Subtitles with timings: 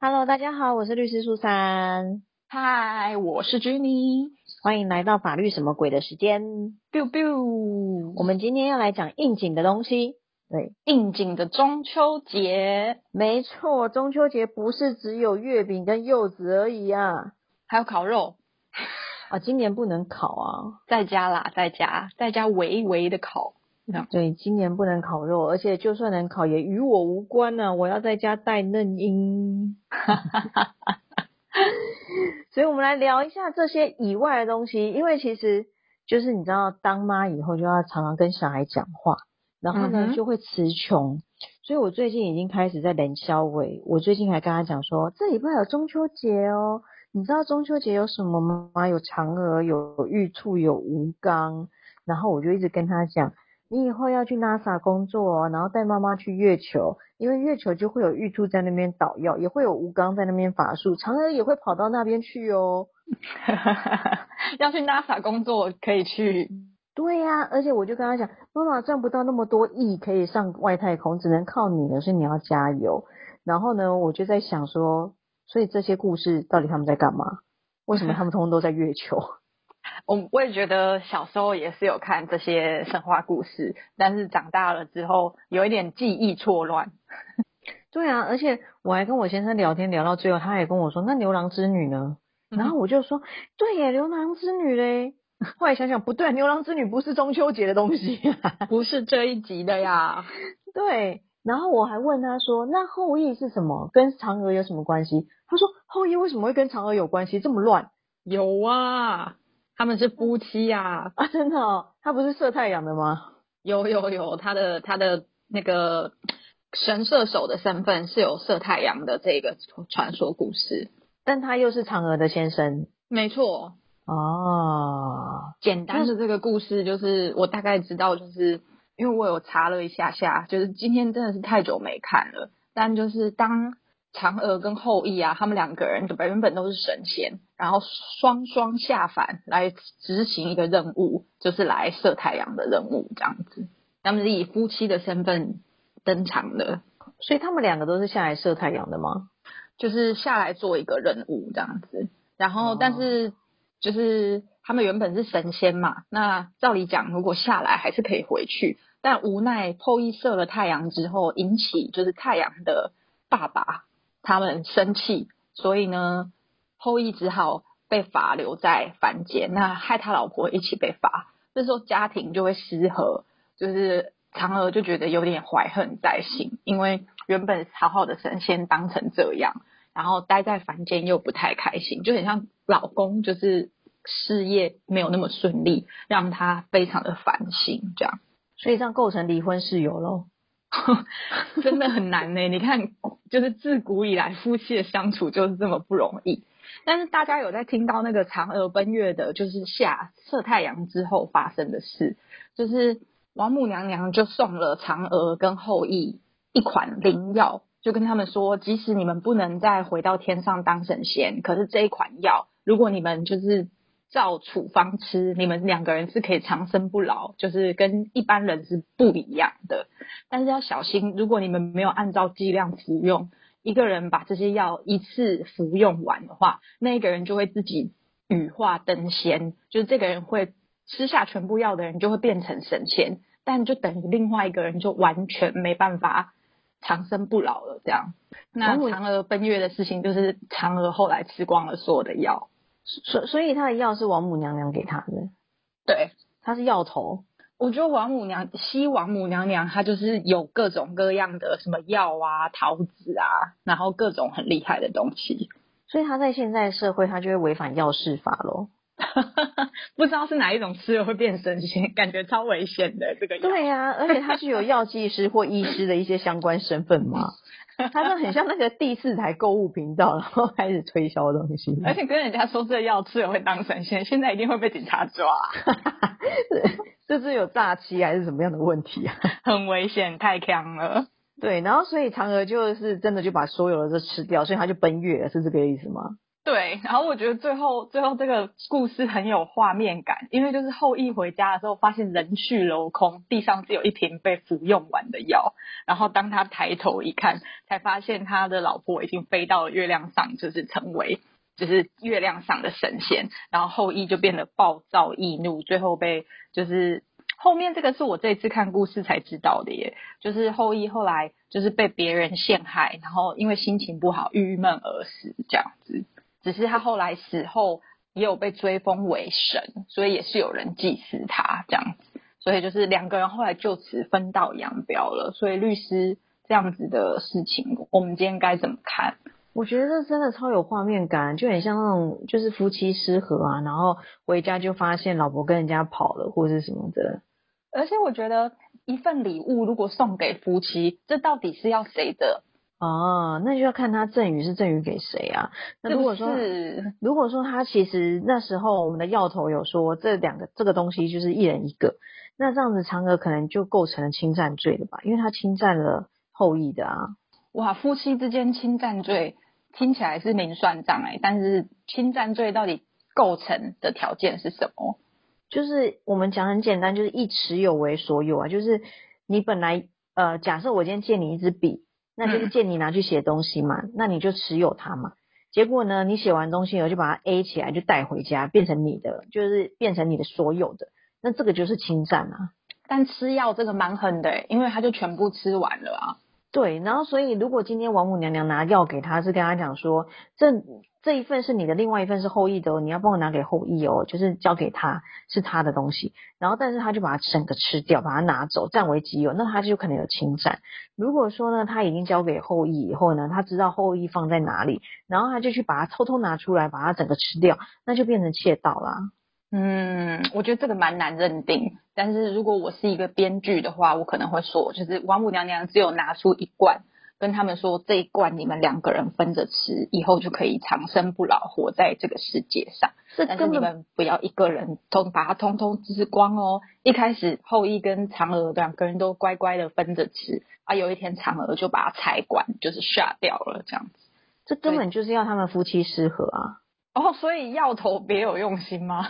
[0.00, 4.30] Hello，大家好，我是律师苏珊，嗨，我是 Jenny。
[4.62, 6.40] 欢迎来到法律什么鬼的时间。
[6.92, 10.14] biu biu，我们今天要来讲应景的东西。
[10.48, 17.32] 对，应景的中秋节，没错，中秋节不是只有月饼跟柚子而已啊！
[17.66, 18.36] 还有烤肉，
[19.30, 20.78] 啊，今年不能烤啊。
[20.86, 23.54] 在家啦，在家，在家微微的烤。
[24.10, 29.76] 对，今年不能烤肉，而且就算能烤，也与我无关呢、我要在家带嫩婴。
[32.52, 35.66] 所以，我们来聊一下这些以外的东西，因为其实
[36.06, 39.16] 就是你知道，当妈以后就要常常跟小孩讲话，
[39.60, 41.20] 然后呢、嗯就会词穷。
[41.62, 46.82] 所以我最近已经开始在冷消尾，我最近还跟他讲说，这礼拜有中秋节哦，
[47.12, 48.88] 你知道中秋节有什么吗？
[48.88, 51.68] 有嫦娥，有玉兔，有吴刚。
[52.04, 53.34] 然后我就一直跟他讲，
[53.70, 62.86] 你以后要去 NASA 工作哦，然后带妈妈去月球，因为月球就会有玉兔在那边捣药，也会有吴刚在那边法术，嫦娥也会跑到那边去哦。
[64.58, 66.50] 要去 NASA 工作可以去，
[66.94, 73.04] 对呀、而且我就跟他讲，妈妈赚不到那么多亿可以上外太空，只能靠你了，所以你要加油。
[73.44, 75.14] 然后呢，我就在想说，
[75.46, 77.38] 所以这些故事到底他们在干嘛？
[77.84, 79.18] 为什么他们通通都在月球？
[80.06, 86.92] 我我也觉得小时候也是有看这些神话故事，但是长大了之后有一点记忆错乱。
[87.90, 92.16] 对啊，而且我还跟我先生聊天聊到最后，他也跟我说，那牛郎织女呢？
[92.50, 93.22] 然后我就说，
[93.56, 95.14] 对耶，牛郎织女嘞。
[95.58, 98.66] 后来想想不对，牛郎织女不是中秋节的东西、啊。
[98.68, 100.24] 不是这一集的呀，
[100.74, 103.88] 对，然后我还问他说，那后羿是什么？
[103.92, 105.28] 跟嫦娥有什么关系？
[105.46, 107.40] 他说后羿为什么会跟嫦娥有关系？
[107.40, 107.90] 这么乱
[108.24, 109.36] 有啊，
[109.78, 111.26] 他们是夫妻呀、啊！
[111.28, 113.34] 真的哦，他不是射太阳的吗？
[113.62, 116.14] 有有有，他的他的那个
[116.72, 119.56] 神射手的身份是有射太阳的这个
[119.88, 120.90] 传说故事。
[121.24, 125.54] 但他又是嫦娥的先生没错，哦。
[125.60, 128.60] 简单的这个故事就是我大概知道，就是
[128.96, 133.74] 因为我有查了一下下，就是今天真的是太久没看了，但就是当
[134.14, 137.80] 嫦娥跟后羿啊，他们两个人原本都是神仙，然后
[138.20, 139.70] 双双下凡来
[140.00, 143.68] 执行一个任务，就是来射太阳的任务这样子。
[144.02, 145.60] 他们是以夫妻的身份
[146.04, 146.80] 登场的，
[147.20, 149.28] 所以他们两个都是下来射太阳的吗？
[149.76, 152.08] 就是下来做一个任务这样子。
[152.36, 153.32] 然后哦，但是
[153.80, 162.92] 就是他们原本是神仙嘛，那照理讲，如果下来还是可以回去，但无奈后羿射了太阳之后，引起就是太阳的
[163.28, 163.77] 爸爸
[164.28, 166.30] 他们生气，所以呢，
[166.76, 173.24] 后羿只好被罚留在凡间，那害他老婆一起被罚，这时候家庭就会失和，
[173.56, 179.62] 就是嫦娥就觉得有点怀恨在心，因为原本好好的神仙当成这样。
[179.94, 183.70] 然后待在凡间又不太开心，就很像老公就是
[184.04, 188.20] 事业没有那么顺利，让他非常的烦心，这样
[188.58, 190.26] 所以这样构成离婚事由喽。
[191.62, 192.48] 真的很难呢。
[192.48, 192.90] 你看，
[193.30, 196.44] 就是自古以来夫妻的相处就是这么不容易。
[196.84, 202.16] 但是大家有在听到那个嫦娥奔月的，就是下射太阳之后发生的事，
[202.54, 203.00] 就是
[203.34, 206.20] 王母娘娘就送了嫦娥跟后羿
[206.52, 213.68] 一款灵药，就跟他们说，即使你们不能再回到天上当神仙，可是这一款药，如果你们就是
[214.10, 219.86] 照处方吃，你们两个人是可以长生不老，就是跟一般人是不一样的。
[220.30, 223.30] 但是要小心，如果你们没有按照剂量服用，
[223.62, 227.92] 一个人把这些药一次服用完的话，那一个人就会自己
[228.28, 230.54] 羽化登仙，就是这个人会
[230.86, 236.32] 吃下全部药的人就会变成神仙，但就等于另外一个人就完全没办法
[236.80, 237.82] 长生不老了。
[237.84, 238.14] 这样，
[238.52, 242.48] 那嫦娥奔月的事情就是嫦娥后来吃光了所有的药，
[243.04, 245.28] 所所以他的药是王母娘娘给他的，
[245.86, 246.10] 对。
[246.40, 247.24] 他是药头。
[247.58, 255.50] 我觉得王母娘西王母娘娘她就是有各种各样的什么药啊、桃子啊，然后各种很厉害的东西。
[255.88, 258.68] 所以他在现在社会，他就会违反药事法喽。
[259.96, 263.42] 不知道是哪一种吃了会变神仙，感觉超危险的这个药。
[263.42, 267.32] 对呀、而且他是有药剂师或医师的一些相关身份嘛。
[267.92, 271.80] 他说很像那个第四台购物频道，然后开始推销东西。
[271.84, 275.26] 而且跟人家说这药吃了会当神仙，现在一定会被警察抓，
[277.06, 279.14] 这是有诈欺还是什么样的问题啊？
[279.44, 281.06] 很危险，太强了。
[281.40, 286.02] 对，然后所以嫦娥就是真的就把所有的都吃掉，所以他就奔月了，是这个意思吗？
[286.50, 295.52] 对，然后我觉得最后最后这个故事很有画面感，因为就是后羿回家的时候，发现人去楼空，地上只有一瓶被服用完的药。
[295.86, 301.20] 然后当他抬头一看，才发现他的老婆已经飞到了月亮上，就是成为
[301.58, 303.28] 就是月亮上的神仙。
[303.50, 306.24] 然后后羿就变得暴躁易怒，最后被
[306.54, 307.04] 就是
[307.36, 316.06] 后面这个是我这次看故事才知道的耶，就是后羿后来就是被别人陷害，然后因为心情不好郁闷而死这样子。
[316.42, 317.80] 只是他后来死后
[318.14, 325.32] 也有被追封为神，所以也是有人祭祀他这样子，所以就是两个人后来就此分道扬镳了。
[325.34, 329.16] 所以律师这样子的事情，我们今天该怎么看？
[329.54, 337.22] 我觉得这真的超有画面感，就很像那种就是夫妻失和啊，然后回家就发现老婆跟人家跑了或者什么的。
[337.72, 338.52] 而且我觉得
[338.86, 342.44] 一份礼物如果送给夫妻，这到底是要谁的？
[342.80, 345.50] 哦，那就要看他赠与是赠与给谁啊？
[345.82, 346.30] 那如果说
[347.00, 351.96] 如果说他其实那时候我们的药头有说这两个这个东西就是一人一个，
[352.38, 355.00] 那这样子嫦娥可能就构成了侵占罪了吧？
[355.02, 356.96] 因为他侵占了后羿的啊。
[357.50, 359.34] 哇，夫妻之间侵占罪
[359.72, 365.00] 听起来是明算账哎，但是侵占罪到底构成的条件是什么？
[365.50, 368.82] 就是我们讲很简单，就是一持有为所有啊，就是
[369.26, 371.87] 你本来呃，假设我今天借你一支笔。
[372.18, 375.12] 那就是借你拿去写东西嘛，那你就持有它嘛。
[375.52, 380.88] 结果呢，你写完东西以后就把它 A 起来，就带回家，变成你的，就是变成你的所有的。
[381.22, 382.50] 那这个就是侵占啊。
[382.88, 386.16] 但吃药这个蛮狠的，因为他就全部吃完了啊。
[386.58, 390.46] 对，然后所以如果今天王母娘娘拿药给他，是跟他讲说，这
[391.02, 396.14] 这一份是你的，另外一份是后羿的，你要帮我拿给后羿哦，就是交给他是他的东西。
[396.40, 400.58] 然后但是他就把它整个吃掉，把它拿走，占为己有，那他就可能有侵占。
[400.96, 407.56] 如果说呢，他已经交给后羿以后呢，他知道后羿放在哪里，然后他就去把它偷偷拿出来，把它整个吃掉，
[407.86, 408.98] 那就变成窃盗啦。
[409.50, 411.78] 嗯，我觉得这个蛮难认定。
[411.94, 416.82] 但是如果我是一个编剧的话，我可能会说，就是王母娘娘只有拿出一罐，
[417.18, 422.90] 跟他们说这一罐你们两个人分着吃，以后就可以长生不老，活在这个世界上。
[423.16, 426.60] 但是你们不要一个人通把它通通吃光哦。
[426.82, 433.92] 一开始后羿跟嫦娥两个人都乖乖的分着吃，啊，有一天嫦娥就把它拆管，就是下掉了这样子。
[434.44, 436.60] 这根本就是要他们夫妻失和啊。
[436.94, 439.08] 哦，所以药头别有用心吗？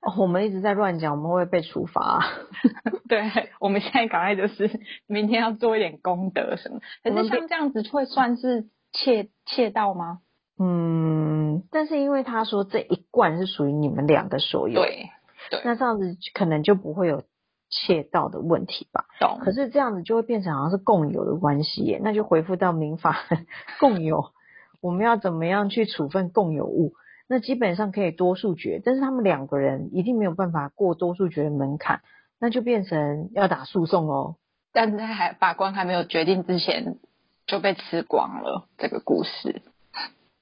[0.00, 2.24] 哦，我们一直在乱讲，我们会被处罚。
[3.08, 6.80] 对，我们现在赶快就是明天要做一点功德什么。
[7.02, 10.20] 可是像这样子会算是窃窃盗吗？
[10.58, 15.08] 嗯，但是因为他说这一罐是属于你们两个所有，对，
[15.64, 17.22] 那这样子可能就不会有
[17.68, 19.04] 窃盗的问题吧？
[19.20, 19.38] 懂。
[19.42, 23.16] 可是这样子就会变成好像是共有的关系耶，那就回复到民法
[23.80, 24.32] 共有，
[24.80, 26.94] 我们要怎么样去处分共有物？
[27.32, 32.00] 那基本上可以多数决，但是他们两个人一定没有办法过多数决的门槛，
[32.40, 34.34] 那就变成要打诉讼哦。
[34.72, 36.96] 但是还法官还没有决定之前
[37.46, 39.62] 就被吃光了，这个故事，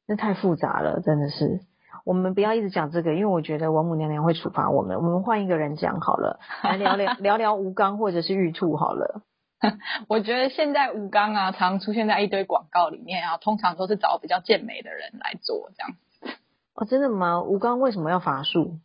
[0.07, 1.61] 那太复杂了，真的是。
[2.07, 4.97] 我们不要一直讲这个，因为我觉得王母娘娘会处罚我们。
[4.97, 9.21] 我们换一个人讲好了，来聊聊 聊聊吴刚或者是玉兔好了。
[10.09, 15.97] 我觉得现在吴刚啊，常出现在一堆广告里面啊，通常都是找比较健美的人来做这样。
[16.81, 17.43] 哦，真的吗？
[17.43, 18.79] 吴刚为什么要伐树？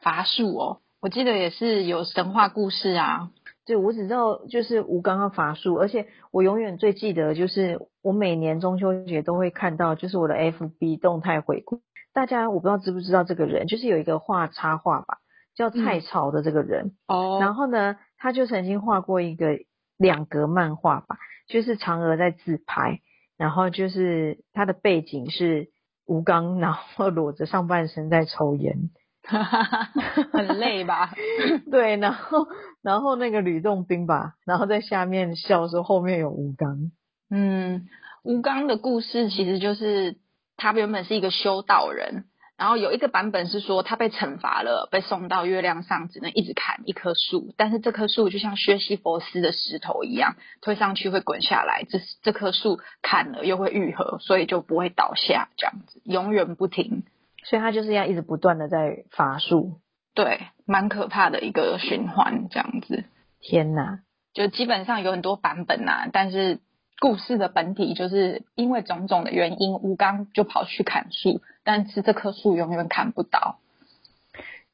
[0.00, 3.32] 伐树哦，我记得也是有神话故事啊。
[3.66, 11.80] 对，我只知道就是吴刚要伐树，而且我永远最记得就是我每年中秋节都会看到，就是我的 FB 动态回顾。
[12.12, 15.18] 大家我不知道知不知道这个人，就是有一个画插画吧，
[15.56, 16.92] 叫蔡朝的这个人。
[17.08, 17.38] 哦。
[17.40, 19.58] 然后呢，他就曾经画过一个
[19.96, 23.00] 两格漫画吧，就是嫦娥在自拍，
[23.36, 25.72] 然后就是他的背景是。
[26.08, 28.90] 吴刚，然后裸着上半身在抽烟，
[30.32, 31.14] 很累吧？
[31.70, 32.48] 对，然后
[32.82, 36.90] 然后那个吕洞宾吧，然后在下面笑说后面有吴刚。
[37.30, 37.86] 嗯，
[38.24, 40.16] 吴刚的故事其实就是
[40.56, 42.24] 他原本是一个修道人。
[42.58, 47.54] 然后有一个版本是说他被惩罚了，被送到月亮上，只能一直砍一棵树。
[47.56, 51.84] 但是这棵树就像薛西佛斯的石头一样，推上去会滚下来。
[51.88, 57.04] 这这棵树砍了又会愈合，所以就不会倒下，这样子永远不停。
[57.44, 59.78] 所以他就是要一直不断的在伐树。
[60.12, 63.04] 对，蛮可怕的一个循环，这样子。
[63.40, 64.00] 天哪，
[64.34, 66.58] 就基本上有很多版本呐，但是。
[67.00, 73.58] 故事的本体就是因为种种的原因，吴刚就跑去砍树，但是这棵树永远砍不倒。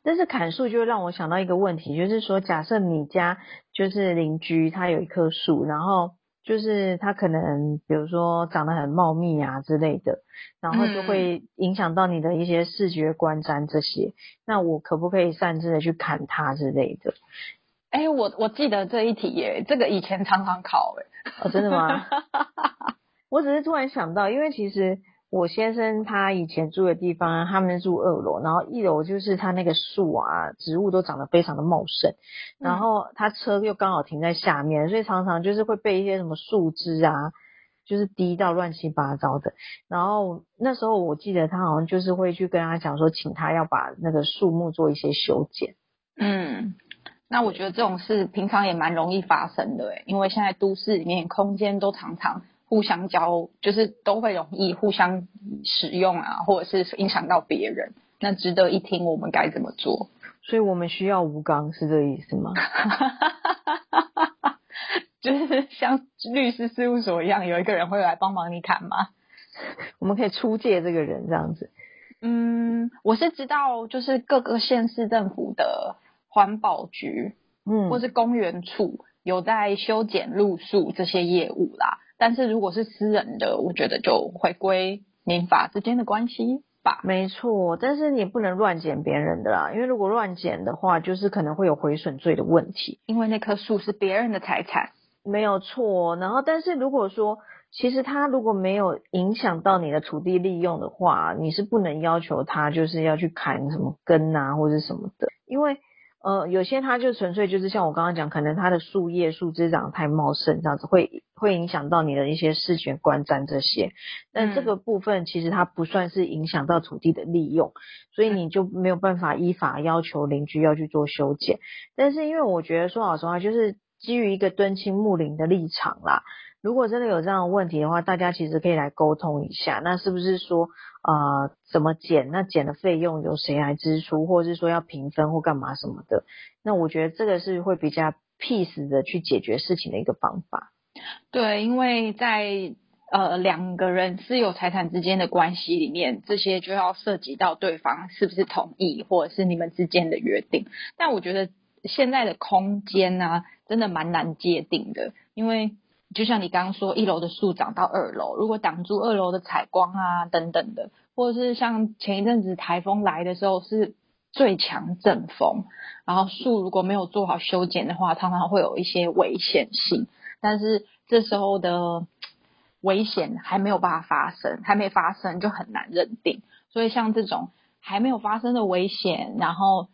[0.02, 3.38] 但是砍树就让我想到一个问题，就是说，假设你家
[3.73, 6.12] 就是邻居他有一棵树，然后
[6.45, 10.19] 就是他可能比如说长得很茂密啊之类的，
[10.61, 14.12] 然后就会影响到你的一些视觉观瞻这些。
[14.47, 17.14] 那我可不可以擅自的去砍它之类的？
[17.90, 21.07] 哎，我我记得这一题耶，这个以前常常考哎。
[21.43, 22.07] 哦，真的吗？
[23.31, 24.99] 我只是突然想到，因为其实。
[25.31, 32.14] 我先生他以前住的地方，他们住二楼，然后一楼就是他那个树啊，植物都长得非常的茂盛，
[32.61, 37.33] 然后他车又刚好停在下面，所以常常就是会被一些什么树枝啊，
[37.85, 39.54] 就是滴到乱七八糟的。
[39.88, 45.75] 然后那时候我记得他好像就是会去跟他讲说，请他要把那个树木做一些修剪。
[46.16, 46.76] 嗯，
[47.28, 52.43] 那我觉得这种事平常也蛮容易发生的，因为现在都市里面空间都常常。
[52.66, 55.28] 互相交就是都会容易互相
[55.64, 57.93] 使用啊，或者是影响到别人。
[58.19, 60.09] 那值得一听，我们该怎么做？
[60.43, 62.52] 所以我们需要吴刚，是这个意思吗？
[65.21, 69.09] 就是像律师事务所一样，有一个人会来帮忙你砍吗？
[70.00, 71.71] 我们可以出借这个人这样子。
[72.23, 75.97] 嗯，我是知道，就是各个县市政府的
[76.35, 81.99] 环保局，嗯，或是公园处有在修剪路树这些业务啦。
[82.19, 87.00] 但是如果是私人的，我觉得就回归民法之间的关系吧。
[87.05, 92.99] 没错，但是你不能乱剪别人的啦，因为如果乱剪的话，就是可能会有毁损罪的问题。
[93.07, 94.91] 因为那棵树是别人的财产，
[95.23, 96.17] 没有错。
[96.17, 97.38] 然后，但是如果说
[97.71, 105.79] 其实他如果没有影响到你的土地利用的话，你是不能要求他就是要去砍什么根啊或者什么的，因为。
[106.25, 113.93] 呃，有些它就纯粹就是像我刚刚讲，可能它的树叶、树枝长得太茂盛，这样子会会影响到你的一些视觉观瞻这些。
[114.33, 117.75] 但这个部分其实它不算是影响到土地的利用，
[118.14, 121.59] 所以你就没有办法依法要求邻居要去做修剪。
[121.95, 126.23] 但是因为我觉得说老实话，就是基于一个敦亲睦邻的立场啦。
[126.61, 129.80] 如果真的有这样的问题的话，大家其实可以来沟通一下。
[129.84, 130.68] 那是不是说，
[131.02, 132.30] 呃，怎么减？
[132.30, 136.25] 那减的费用由谁来支出，或者是说要平分或干嘛什么的？
[136.62, 140.70] 那我觉得这个是会比较 peace 的去解决事情的一个方法。
[141.30, 142.75] 对，因为在
[143.12, 150.66] 呃两个人私有财产之间的关系里面，这些就要涉及到对方是不是同意，或者是你们之间的约定。
[150.96, 151.50] 但我觉得
[151.82, 155.75] 现在的空间呢，真的蛮难界定的，因为。
[156.14, 163.94] 就像你刚刚说，一楼的树长到二楼，如果挡住二楼的采光啊等等的，或者是像前一阵子台风来的时候是
[164.30, 165.64] 最强阵风，
[166.04, 170.06] 然后树如果没有做好修剪的话，常常会有一些危险性。
[170.40, 172.06] 但是这时候的
[172.80, 176.42] 危险还没有办法发生，还没发生就很难认定。
[176.71, 177.49] 所以像这种
[177.80, 179.88] 还没有发生的危险，然后。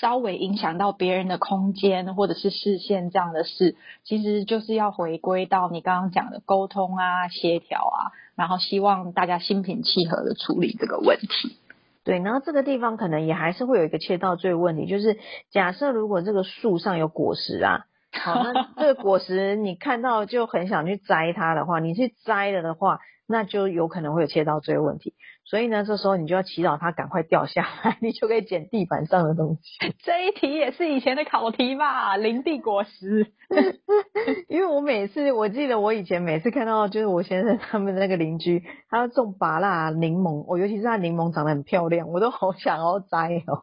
[0.00, 11.56] 稍微影响到别人的空间或者是视线这样的事，其实就是要回归到你刚刚讲的沟通啊、协调啊，然后希望大家心平气和的处理这个问题。
[12.04, 15.18] 对，然后这个地方可能也还是会有一个切到最问题，就是
[15.50, 22.98] 假设如果这个树上有果实啊，好，那 这个果实你看到就很想去摘它的话，你去摘了的话。
[23.28, 25.14] 那就有可能会有切到这个问题，
[25.44, 29.94] 所以呢，这时候你就要祈祷它赶快掉下来， 你就可以捡地板上的东西。
[30.04, 32.16] 这一题也是以前的考题吧？
[32.18, 33.32] 林地果实，
[34.48, 43.62] 因为我每次我记得我以前每次看到就是我先生他们那个邻居，他要种芭辣柠檬，我尤其是他柠檬长得很漂亮，我都好想要摘哦。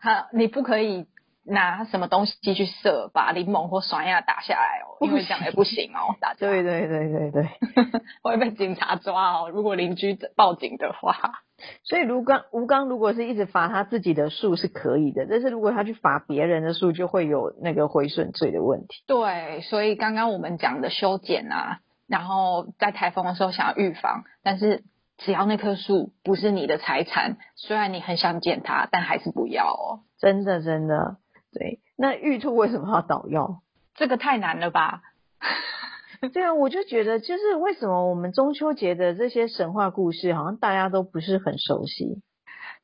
[0.00, 1.06] 好，你不可以。
[1.46, 7.48] 拿什么东西去射，把柠檬或酸亚打下来哦，因为这样也不行哦，打对对对对对，
[8.22, 9.50] 会被警察抓哦。
[9.50, 11.42] 如果邻居报警的话，
[11.84, 19.02] 所以吴刚吴刚如果是一直罚他自己的树是可以的，但是如果他去罚别人的树，就会有那个毁损罪的问题。
[19.06, 24.82] 对，所以刚刚我们讲的修剪啊，然后在台风的时候想要预防，但是
[25.18, 30.00] 只要那棵树不是你的财产，虽然你很想剪它，但还是不要哦。
[30.18, 31.18] 真的真的。
[31.54, 33.62] 对，那玉兔为什么要捣药？
[33.94, 35.02] 这个太难了吧？
[36.32, 42.22] 对啊，我就觉得，就是为什么我们中秋节的这些神话故事，好像大家都不是很熟悉。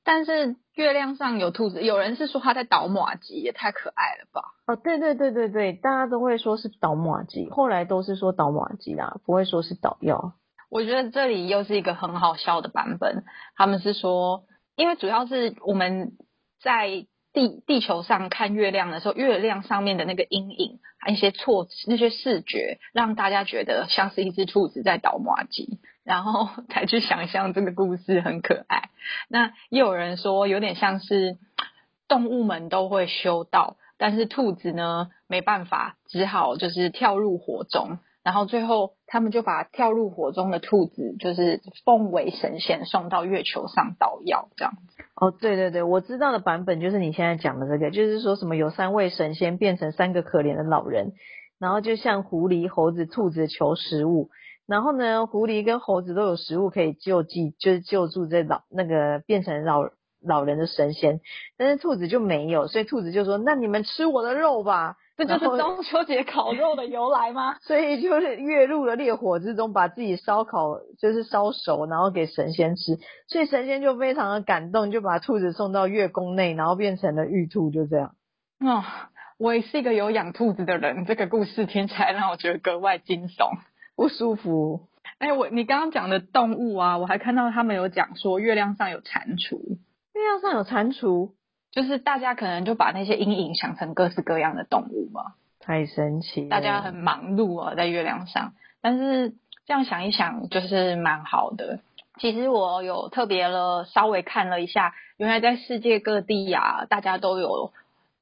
[0.04, 4.42] 但是月亮上有兔子，有人是说他在倒马吉，也太可爱了吧？
[4.66, 10.34] 哦，对对对对对，大家都会说是倒马吉，后来都是说倒马吉啦，不会说是倒药。
[10.68, 13.24] 我觉得这里又是一个很好笑的版本，
[13.56, 14.44] 他们是说，
[14.76, 16.12] 因为主要是我们
[16.62, 17.06] 在。
[17.32, 28.90] 地地球上看月亮的时候，月亮上面的那个阴影，一些错那些视觉，让大家觉得像是一只兔子在捣麻吉， 然后才去想象这个故事很可爱。
[29.28, 31.38] 那也有人说，有点像是
[32.08, 37.98] 动物们都会修道，但是兔子呢没办法，只好就是跳入火中。
[38.22, 44.74] 然后最后他们就把跳入火中的兔子，就是奉为神仙送到月球上捣药，这样。
[45.14, 51.12] 哦，对对对，我知道的版本就是你现在讲的这个，就是说什么有三位神仙变成三个可怜的老人，
[51.58, 54.28] 然后就向狐狸、猴子、兔子求食物，
[54.66, 59.88] 然后呢，狐狸跟猴子都有食物可以救济，就是救助这老那个变成老
[60.22, 61.20] 老人的神仙，
[61.56, 64.96] 但是兔子就没有，所以兔子就说：“那你们吃我的肉吧。”
[65.28, 67.56] 这就是中秋节烤肉的由来吗？
[67.62, 72.98] 所以就是跃入了烈火之中，把自己烧烤就是烧熟，然后给神仙吃。
[73.28, 78.14] 所以神仙就非常的感动，就把兔子送到月宫内，然后变成了玉兔，就这样。
[78.60, 78.82] 哦，
[79.38, 83.50] 我也是一个有养兔子的人，这个故事听起来让我觉得格外惊悚，
[83.96, 84.88] 不舒服。
[85.18, 89.78] 哎，我你刚刚讲的动物啊，我还看到他们有讲说月亮上有蟾蜍，
[90.14, 91.32] 月亮上有蟾蜍。
[91.70, 96.48] 就是大家可能就把那些阴影想成各式各样的动物嘛，太神奇。
[96.48, 99.34] 大家很忙碌啊，在月亮上，但是
[99.66, 101.78] 这样想一想，就是蛮好的。
[102.18, 107.72] 其实我有特别了，稍微看了一下，原来在世界各地啊，大家都有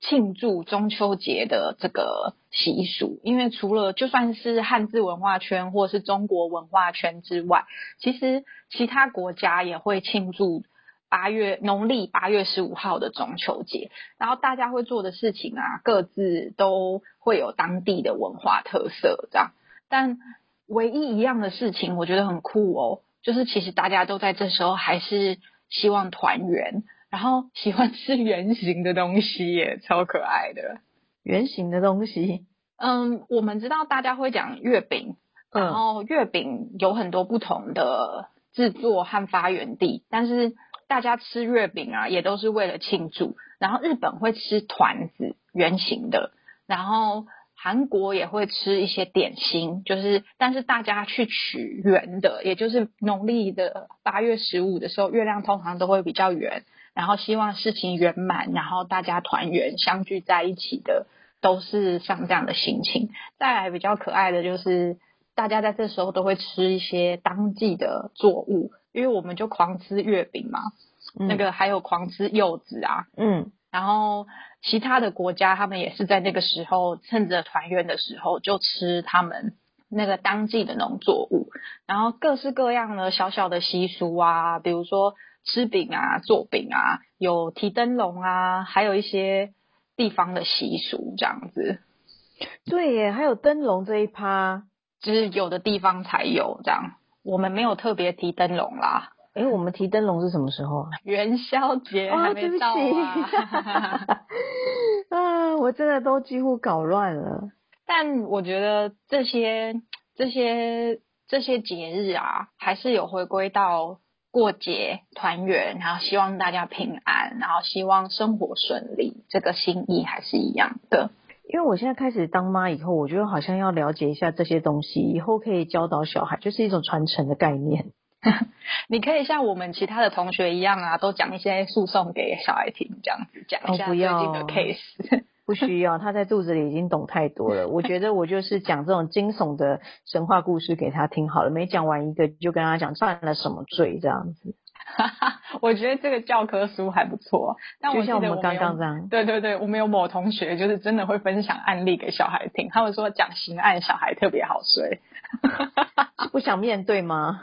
[0.00, 3.18] 庆祝中秋节的这个习俗。
[3.22, 7.64] 因为除了就算是汉字文化圈或是中国文化圈之外，
[7.98, 10.64] 其实其他国家也会庆祝。
[11.10, 19.52] 八月农历八月十五号的中秋节，然后大家会做的事情啊，各自都会有当地的文化特色，这样。
[19.88, 20.18] 但
[20.66, 25.38] 唯一一样的事情，我觉得很酷哦，就是其实大家都在这时候还是
[25.70, 30.80] 希望团圆，然后喜欢吃圆形的东西，耶，超可爱的
[31.22, 32.44] 圆形的东西。
[32.76, 35.16] 嗯，我们知道大家会讲月饼，
[35.50, 40.54] 然后月饼有很多不同的制作和发源地，但是。
[40.88, 43.36] 大家吃月饼啊，也都是为了庆祝。
[43.60, 46.32] 然后日本会吃团子，圆形的。
[46.66, 56.62] 然后韩国也会吃一些点心，就是但是大家去取圆的，也就是农历的八月十五的时候，月亮通常都会比较圆，
[56.94, 61.06] 然后希望事情圆满，然后大家团圆相聚在一起的，
[61.40, 63.10] 都是像这样的心情。
[63.38, 64.96] 再来比较可爱的就是，
[65.38, 68.72] 大家在这时候都会吃一些当季的作物。
[68.90, 70.58] 因为我们就狂吃月饼嘛，
[71.14, 74.26] 那个还有狂吃柚子啊，嗯，然后
[74.62, 79.52] 其他的国家他们也是在那个时候趁着团圆的时候就吃他们
[79.88, 81.50] 那个当季的农作物，
[81.86, 89.52] 然后各式各样的小小的习俗啊，比如说吃饼啊、做饼啊，有提灯笼啊，还有一些
[89.96, 91.78] 地方的习俗这样子。
[92.64, 94.64] 对耶，还有灯笼这一趴，
[95.00, 96.92] 就是有的地方才有这样。
[97.22, 99.10] 我们没有特别提灯笼啦。
[99.34, 100.88] 哎，我们提灯笼是什么时候啊？
[101.04, 104.26] 元宵节还没到啊！
[105.10, 107.50] 啊，我真的都几乎搞乱了。
[107.86, 109.80] 但我觉得这些、
[110.16, 121.10] 这些、这些节日啊，还是有回归到过节团圆，然后希望大家平安，然后希望生活顺利，这个心意还是一样的。
[121.50, 127.86] 因为我现在开始当妈以后，我觉得好像要了解一下这些东西，以后可以教导小孩，就是一种传承的概念。
[128.88, 135.22] 你可以像我们其他的同学一样啊，都讲一些诉讼给小孩听，这样子讲一下最近的 case。
[135.46, 137.68] 不需要，他在肚子里已经懂太多了。
[137.68, 144.54] 我觉得我就是讲这种惊悚的神话故事给他听好了，每讲完一个就跟他讲犯了什么罪这样子。
[144.96, 155.00] 哈哈，我觉得这个教科书还不错，但就像我们刚刚这样，对对对，我们有某同学就是真的会分享案例给小孩听，他们说讲刑案小孩特别好睡，
[156.32, 157.42] 不想面对吗？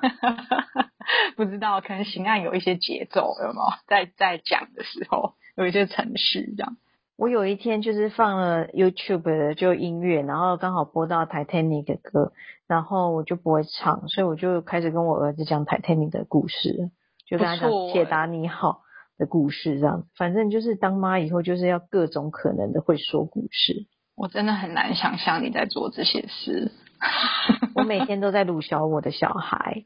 [1.38, 3.78] 不知道，可能刑案有一些节奏，有没有？
[3.88, 6.78] 在在讲的时候有一些程序这样。
[7.18, 12.34] 我有一天就是放了 YouTube 的就音乐，然后刚好播到 Titanic 的歌，
[12.68, 16.92] 然后我就不会唱，所以我就开始跟我儿子讲 Titanic 的故事。
[17.26, 18.82] 就跟他讲解答你好
[19.18, 23.88] 的故事，这样，反正就是当妈以后就是要各种可能的会说故事。
[24.16, 26.72] 我真的很难想象你在做这些事。
[27.76, 29.84] 我每天都在鲁小我的小孩，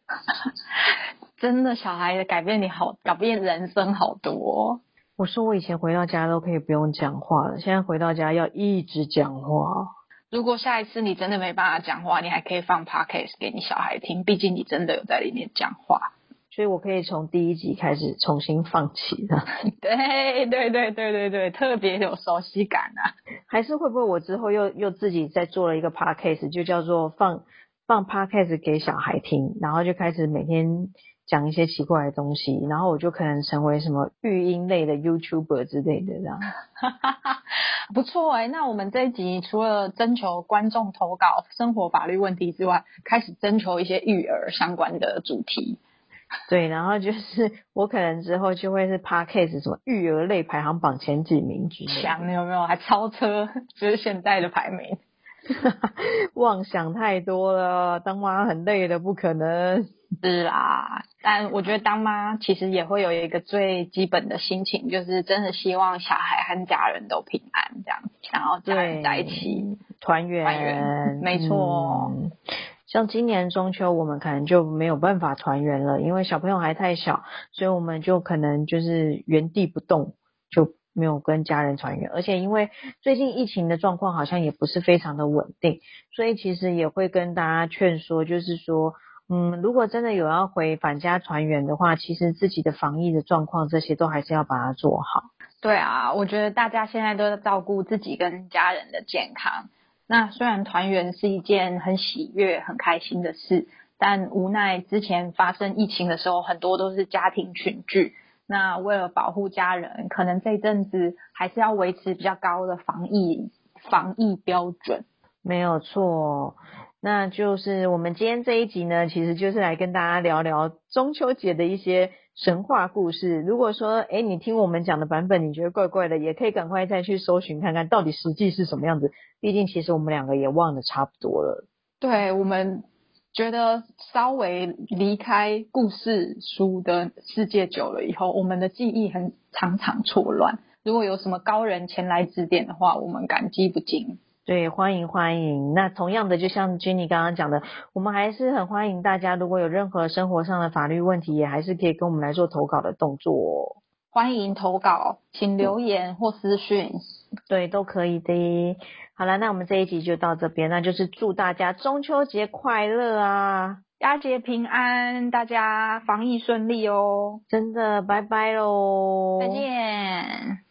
[1.37, 4.81] 真的小孩改变你好，改变人生好多。
[5.17, 9.87] 我说我以前回到家都可以不用讲话了，现在回到家要一直讲话。
[10.29, 16.13] 如果下一次你真的没办法讲话，你还可以放 podcast 给你小孩听，毕竟你真的有在里面讲话。
[16.51, 19.43] 所以我可以从第一集开始重新放起的。
[19.81, 23.13] 对对对对对对，特别有熟悉感啊！
[23.47, 27.43] 还是会不会我之后又又自己再做了一个 podcast，就叫做放
[27.87, 30.89] 放 podcast 给小孩听，然后就开始每天
[31.27, 36.39] 讲一些奇怪的东西，然后我就可能成为什么育婴类的 YouTuber 之类的这样。
[37.93, 45.77] 不错哎，那我们这一集除了征求观众投稿生活法律问题之外，开始征求一些育儿相关的主题。
[46.49, 54.97] 对，然后就是我可能之后就会是 podcast 什么育儿类排行榜前几名之类，想有没有还超车，就是现在的排名。
[56.35, 59.87] 妄想太多了，当妈很累的，不可能。
[60.21, 67.99] 是啦，但我觉得当妈其实也会有一个最基本的心情，就是真的希望小孩和家人都平安，这样，
[68.33, 70.43] 然后家人在一起团圆。
[70.43, 72.11] 团圆，没错。
[72.91, 80.15] 像今年中秋，我们可能就没有办法团圆了，因为小朋友还太小，所以我们就可能就是原地不动，
[80.49, 82.09] 就没有跟家人团圆。
[82.11, 82.71] 而且因为
[83.03, 85.81] 最近疫情的状况好像也不是非常的稳定，
[86.15, 88.95] 所以其实也会跟大家劝说，就是说，
[89.29, 95.25] 嗯，如果真的有要回返家团圆的话，其实自己的防疫的状况这些都还是要把它做好。
[95.61, 99.69] 对啊，我觉得大家现在都在照顾自己跟家人的健康。
[100.11, 103.67] 那虽然团圆是一件很喜悦、很开心的事，
[103.99, 108.15] 但无奈之前发生疫情的时候，很多都是家庭群聚。
[108.47, 113.51] 那为了保护家人，可能这阵子还是要维持比较高的防疫
[113.91, 115.05] 防疫标准。
[115.43, 116.55] 没有错，
[116.99, 122.09] 那就是我们今天这一集呢，其实就是来跟大家聊聊中秋节的一些。
[122.41, 129.11] 神话故事，如果说，哎，你听我们讲的版本，你觉得怪怪的，也可以赶快再去搜寻看看到底实际是什么样子。
[129.41, 131.67] 毕竟，其实我们两个也忘得差不多了。
[131.99, 132.83] 对我们
[133.33, 140.59] 觉得稍微离开故事书的世界久了以后，我们的记忆很常常错乱。
[140.81, 144.19] 如果有什么高人前来指点的话，我们感激不尽。
[144.49, 145.75] 对，欢迎欢迎。
[145.75, 147.61] 那同样的，就像 Jenny 刚刚讲的，
[147.93, 153.83] 我们还是很欢迎大家，如果有任何生活上的法律问题，也还是可以跟我们来做投稿的动作。
[154.09, 156.93] 欢迎投稿，请留言或私讯，
[157.47, 158.75] 对，都可以的。
[159.13, 167.41] 好了，那我们这一集就到这边，那就是祝大家中秋节快乐啊，佳节平安，大家防疫顺利哦。
[167.49, 170.68] 真的，拜拜喽，再见。